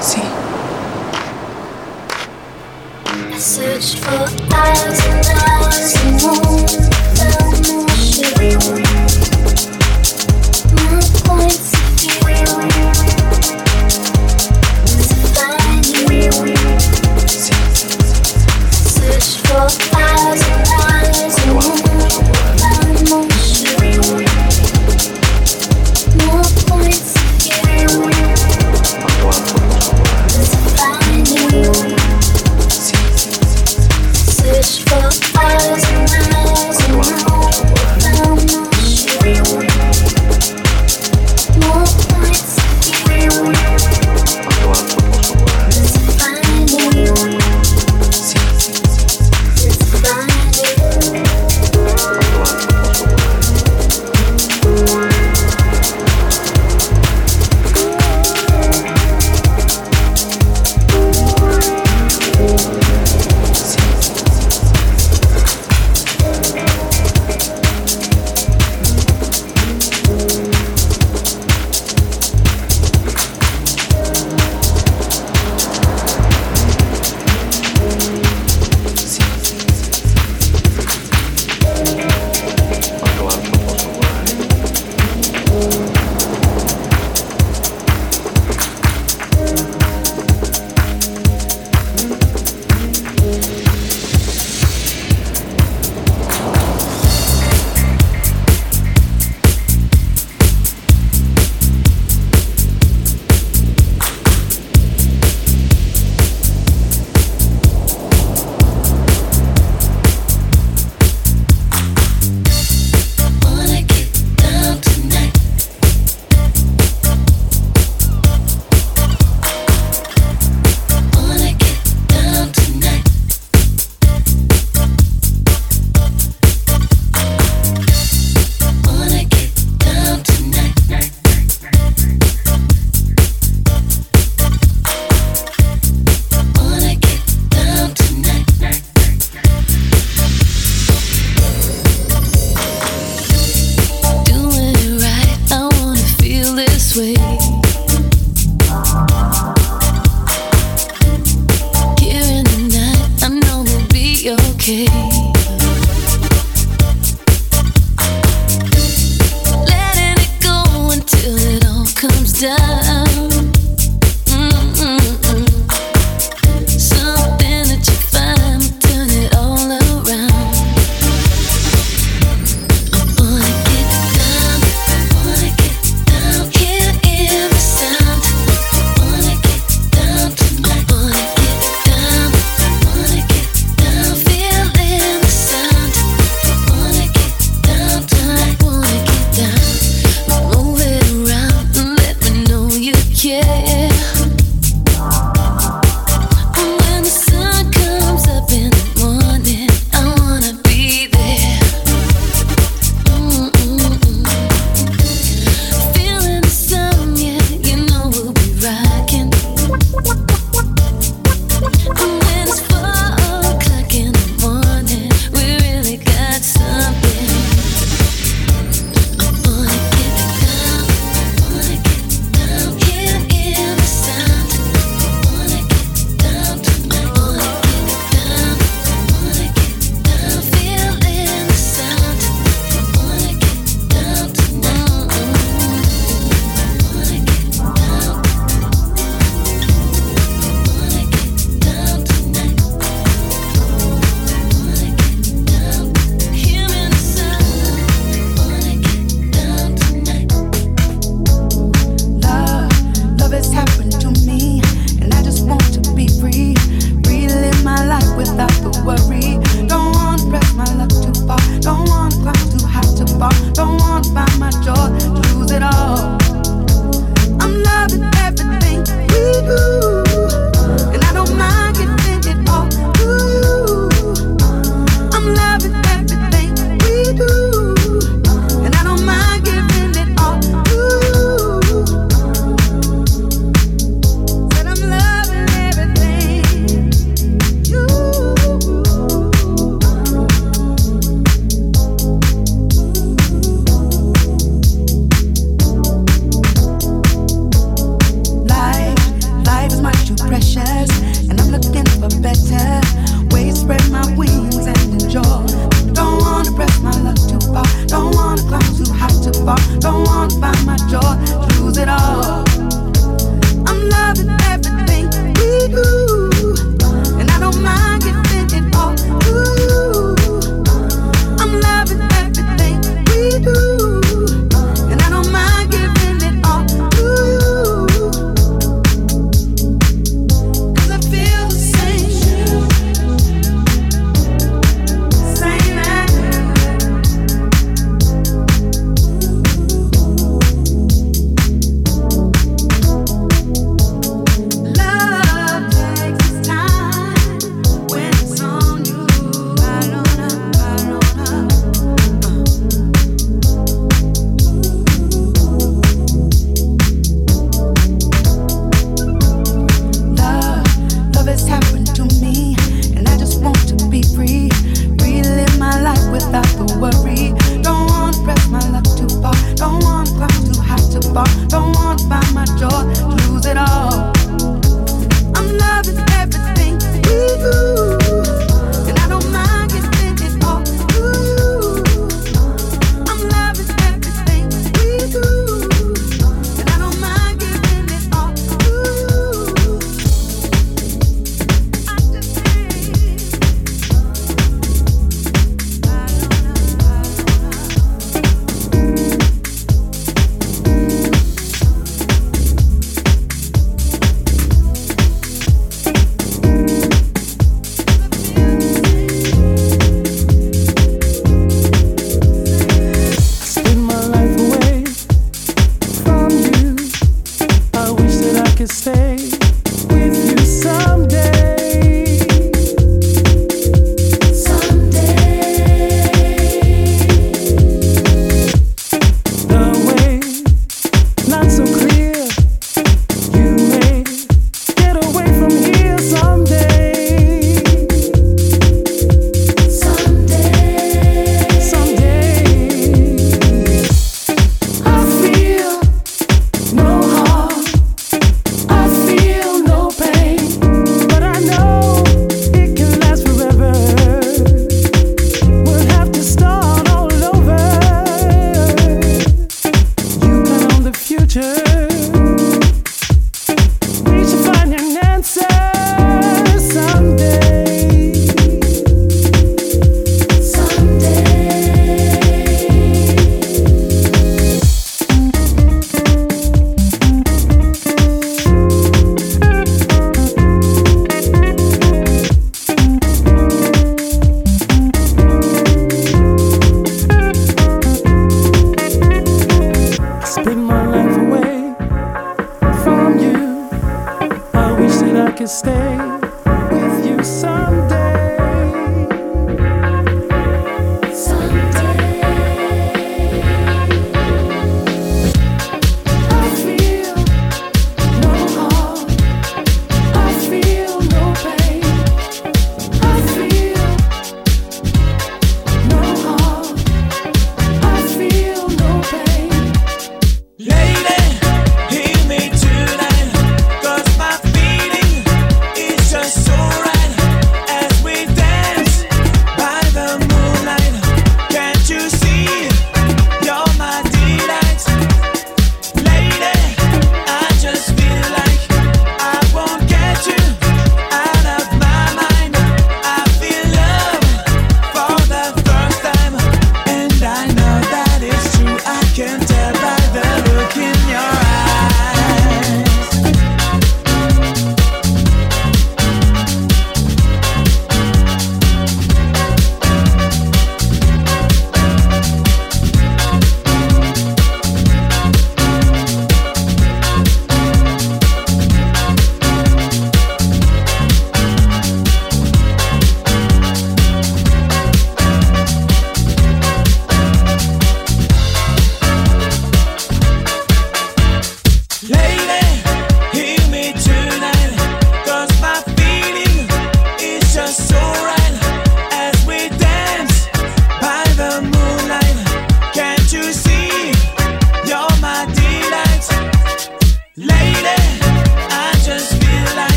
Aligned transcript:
See? 0.00 0.22
I 3.04 3.36
searched 3.38 3.98
for 3.98 4.54
hours 4.54 5.39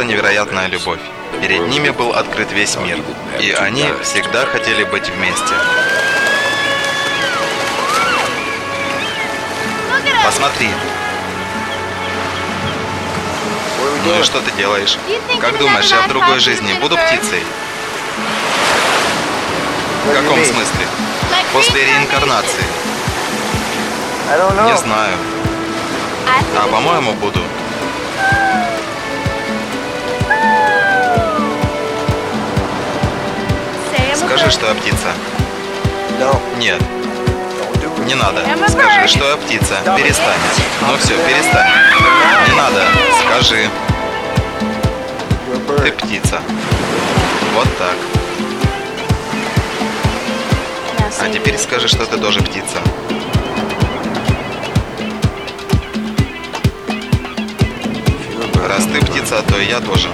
просто 0.00 0.04
невероятная 0.04 0.66
любовь. 0.68 1.00
Перед 1.42 1.68
ними 1.68 1.90
был 1.90 2.12
открыт 2.12 2.52
весь 2.52 2.76
мир, 2.76 2.98
и 3.38 3.50
они 3.52 3.84
всегда 4.02 4.46
хотели 4.46 4.84
быть 4.84 5.08
вместе. 5.10 5.54
Посмотри. 10.24 10.70
Ну 14.06 14.20
и 14.20 14.22
что 14.22 14.40
ты 14.40 14.50
делаешь? 14.52 14.96
Как 15.40 15.58
думаешь, 15.58 15.90
я 15.90 16.00
в 16.02 16.08
другой 16.08 16.40
жизни 16.40 16.72
буду 16.80 16.96
птицей? 16.96 17.42
В 20.06 20.14
каком 20.14 20.44
смысле? 20.44 20.86
После 21.52 21.84
реинкарнации. 21.84 22.64
Не 24.64 24.76
знаю. 24.76 25.16
А 26.56 26.68
по-моему, 26.68 27.12
буду. 27.14 27.40
Скажи, 34.40 34.52
что 34.56 34.68
я 34.68 34.74
птица. 34.74 35.12
Нет, 36.56 36.80
не 38.06 38.14
надо. 38.14 38.40
Скажи, 38.70 39.06
что 39.06 39.28
я 39.28 39.36
птица. 39.36 39.76
Перестань. 39.98 40.38
Ну 40.80 40.96
все, 40.96 41.14
перестань. 41.18 41.68
Не 42.48 42.54
надо. 42.56 42.82
Скажи. 43.22 43.68
Ты 45.84 45.92
птица. 45.92 46.40
Вот 47.54 47.68
так. 47.76 47.96
А 51.20 51.28
теперь 51.30 51.58
скажи, 51.58 51.88
что 51.88 52.06
ты 52.06 52.16
тоже 52.16 52.40
птица. 52.40 52.80
Раз 58.66 58.84
ты 58.84 59.04
птица, 59.04 59.42
то 59.42 59.58
и 59.58 59.66
я 59.66 59.80
тоже. 59.80 60.08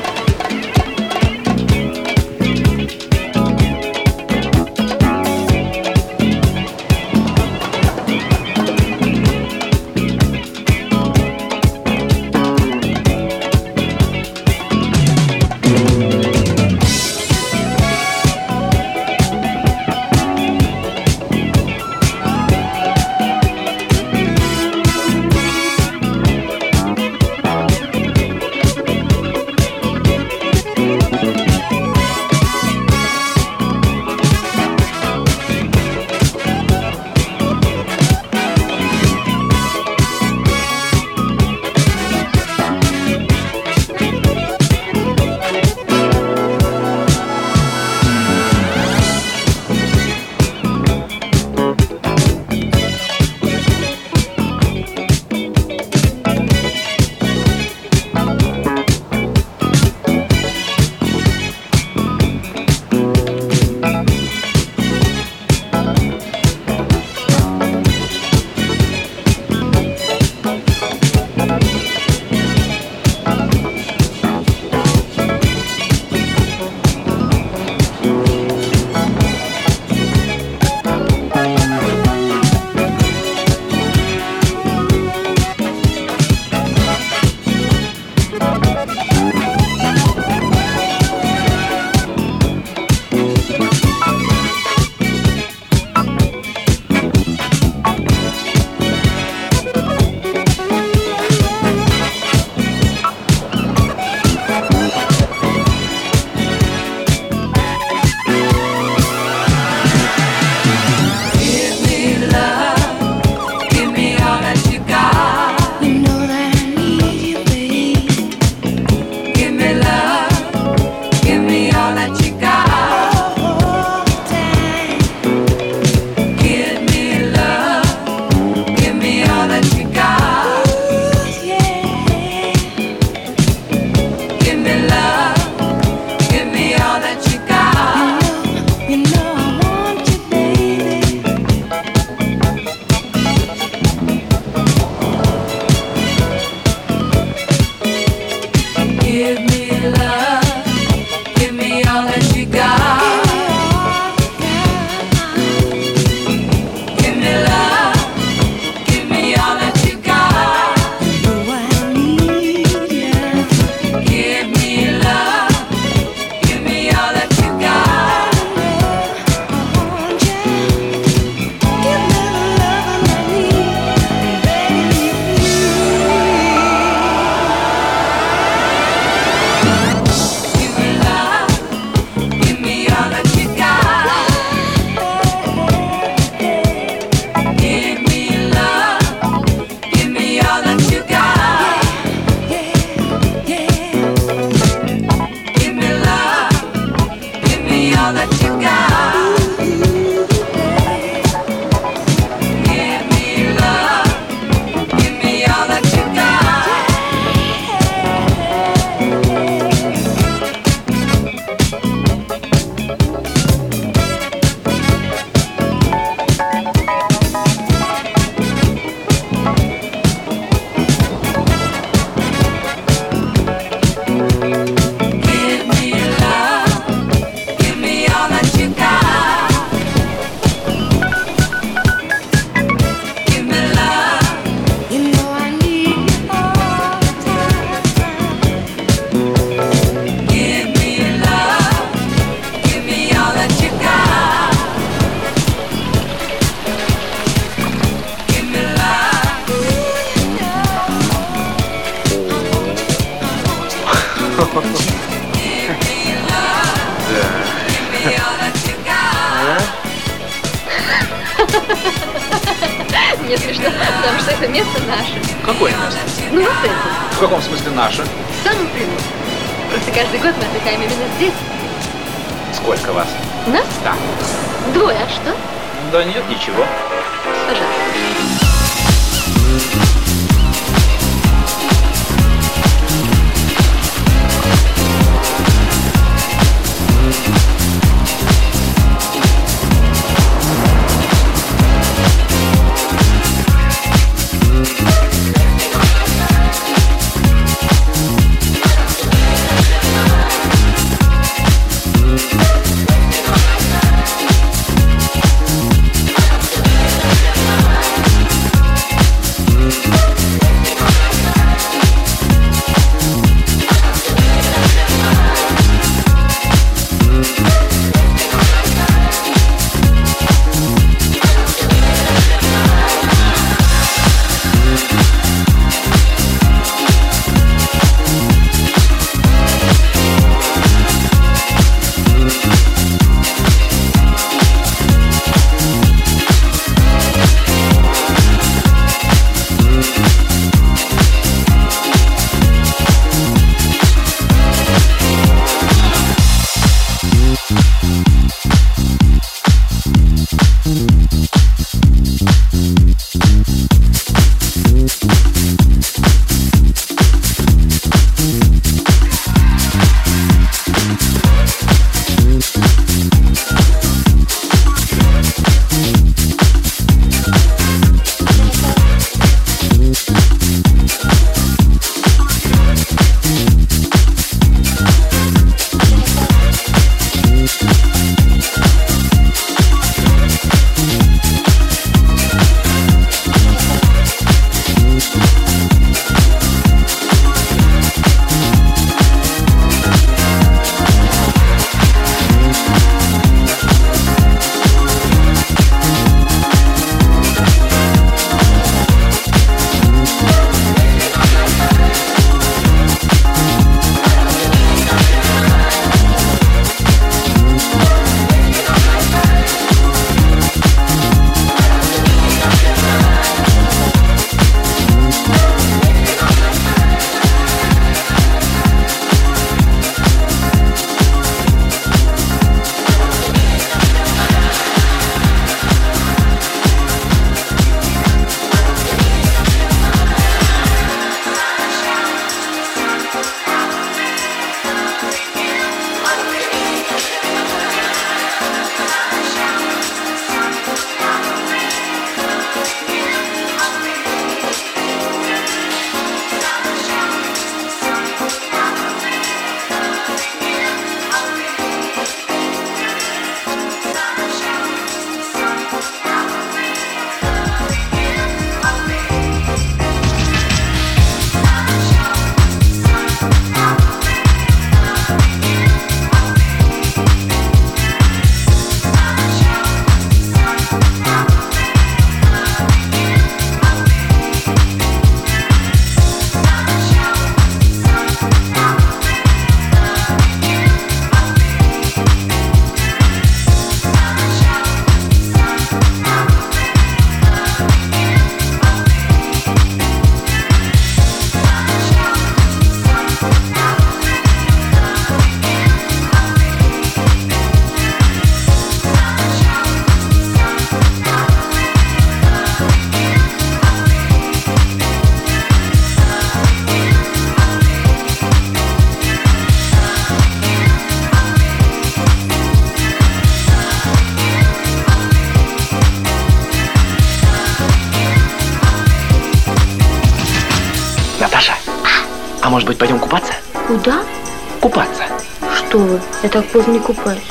Поздно 526.46 526.72
не 526.72 526.80
купаюсь. 526.80 527.22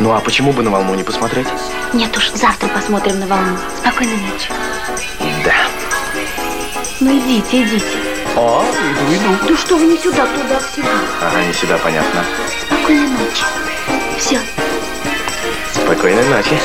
Ну 0.00 0.12
а 0.12 0.20
почему 0.20 0.52
бы 0.52 0.62
на 0.62 0.70
волну 0.70 0.94
не 0.94 1.02
посмотреть? 1.02 1.46
Нет 1.92 2.16
уж, 2.16 2.30
завтра 2.32 2.68
посмотрим 2.68 3.20
на 3.20 3.26
волну. 3.26 3.56
Спокойной 3.78 4.16
ночи. 4.16 4.50
Да. 5.44 5.54
Ну 7.00 7.18
идите, 7.18 7.62
идите. 7.62 7.84
О, 8.36 8.64
иду, 8.64 9.14
иду. 9.14 9.48
Да 9.48 9.56
что 9.56 9.76
вы 9.76 9.86
не 9.86 9.96
сюда, 9.98 10.26
туда, 10.26 10.58
к 10.58 10.74
себе. 10.74 10.88
Ага, 11.22 11.44
не 11.44 11.52
сюда, 11.52 11.78
понятно. 11.78 12.24
Спокойной 12.66 13.08
ночи. 13.08 13.44
Все. 14.18 14.40
Спокойной 15.72 16.28
ночи. 16.28 16.58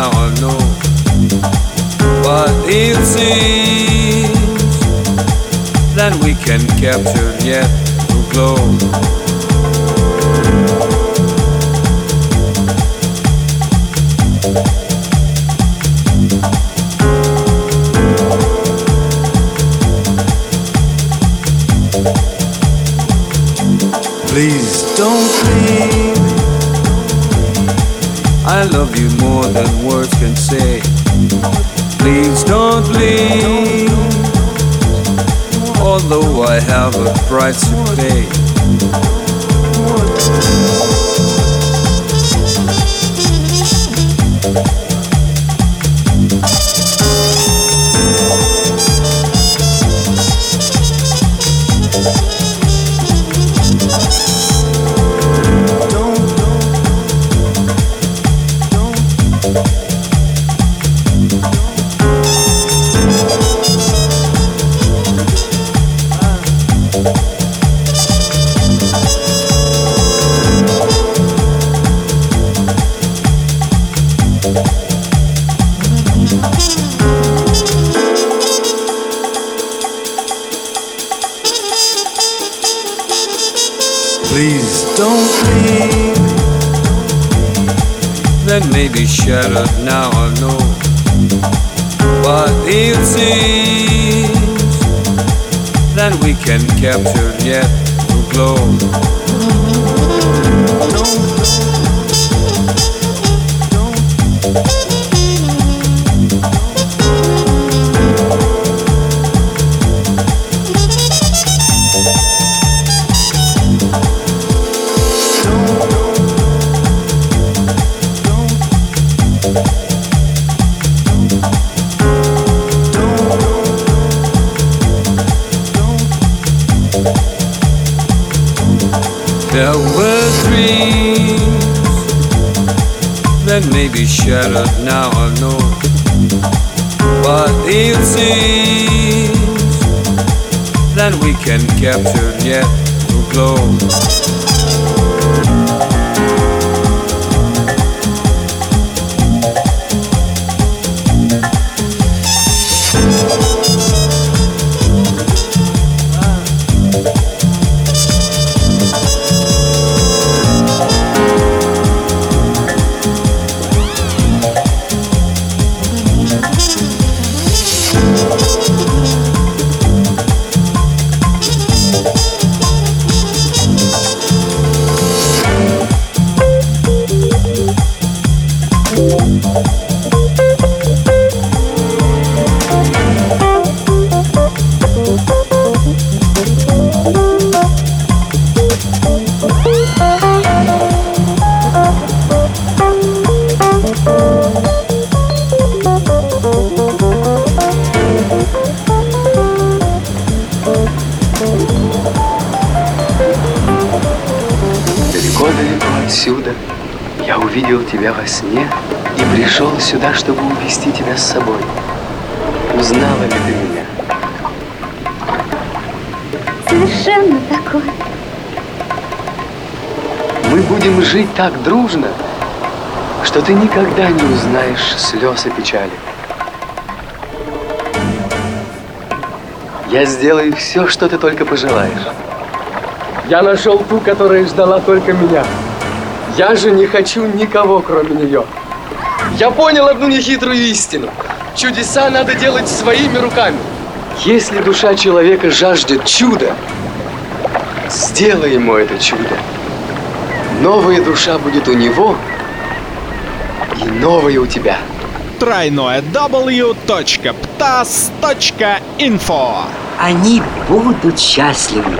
now 0.00 0.10
I 0.12 0.34
know 0.40 0.60
what 2.24 2.50
it 2.66 2.96
seems 3.04 4.80
that 5.94 6.14
we 6.24 6.32
can 6.46 6.62
capture 6.80 7.32
yet 7.44 7.68
to 8.08 8.16
glow. 8.32 8.56
Please 24.28 24.96
don't. 24.96 25.28
Please. 25.44 25.59
I 28.52 28.64
love 28.64 28.98
you 28.98 29.08
more 29.18 29.44
than 29.44 29.86
words 29.86 30.12
can 30.14 30.34
say. 30.34 30.80
Please 32.00 32.42
don't 32.42 32.88
leave, 32.88 33.88
although 35.78 36.42
I 36.42 36.58
have 36.58 36.96
a 36.96 37.14
price 37.28 37.60
to 37.70 37.76
pay. 37.94 38.26
be 88.92 89.06
shattered 89.06 89.84
now 89.84 90.10
I 90.12 90.34
know. 90.40 90.58
But 92.22 92.50
it 92.66 92.96
seems 93.04 94.40
That 95.94 96.14
we 96.22 96.34
can 96.34 96.66
capture 96.78 97.32
yet 97.44 97.68
to 98.08 98.32
glow. 98.32 99.19
be 133.92 134.06
shattered 134.06 134.84
now 134.84 135.10
I 135.10 135.34
know 135.40 135.58
But 137.22 137.50
it 137.66 137.96
seems. 138.04 139.38
That 140.94 141.14
we 141.22 141.34
can 141.44 141.60
capture 141.78 142.32
yet 142.44 142.66
to 143.08 143.32
glow. 143.32 144.39
Тебя 208.00 208.14
во 208.14 208.26
сне 208.26 208.66
и 209.18 209.36
пришел 209.36 209.78
сюда, 209.78 210.14
чтобы 210.14 210.40
увести 210.40 210.90
тебя 210.90 211.14
с 211.18 211.22
собой. 211.22 211.60
Узнала 212.74 213.24
ли 213.24 213.28
ты 213.28 213.52
меня? 213.52 213.84
Совершенно 216.66 217.38
такой. 217.40 217.82
Мы 220.50 220.62
будем 220.62 221.02
жить 221.02 221.28
так 221.34 221.62
дружно, 221.62 222.08
что 223.22 223.42
ты 223.42 223.52
никогда 223.52 224.08
не 224.08 224.22
узнаешь 224.22 224.96
слез 224.96 225.44
и 225.44 225.50
печали. 225.50 225.92
Я 229.90 230.06
сделаю 230.06 230.56
все, 230.56 230.86
что 230.86 231.06
ты 231.06 231.18
только 231.18 231.44
пожелаешь. 231.44 232.08
Я 233.28 233.42
нашел 233.42 233.78
ту, 233.78 234.00
которая 234.00 234.46
ждала 234.46 234.80
только 234.80 235.12
меня. 235.12 235.44
Я 236.36 236.54
же 236.54 236.70
не 236.70 236.86
хочу 236.86 237.26
никого, 237.26 237.80
кроме 237.80 238.14
нее. 238.14 238.44
Я 239.38 239.50
понял 239.50 239.86
одну 239.88 240.08
нехитрую 240.08 240.56
истину. 240.56 241.08
Чудеса 241.56 242.10
надо 242.10 242.34
делать 242.34 242.68
своими 242.68 243.18
руками. 243.18 243.58
Если 244.24 244.60
душа 244.60 244.94
человека 244.94 245.50
жаждет 245.50 246.04
чуда, 246.04 246.54
сделай 247.88 248.54
ему 248.54 248.74
это 248.74 248.98
чудо. 248.98 249.36
Новая 250.60 251.02
душа 251.02 251.38
будет 251.38 251.68
у 251.68 251.72
него, 251.72 252.16
и 253.80 253.84
новая 253.84 254.40
у 254.40 254.46
тебя. 254.46 254.78
Тройное 255.38 256.02
w.ptas.info 256.02 256.74
Они 259.98 260.42
будут 260.68 261.18
счастливы. 261.18 261.98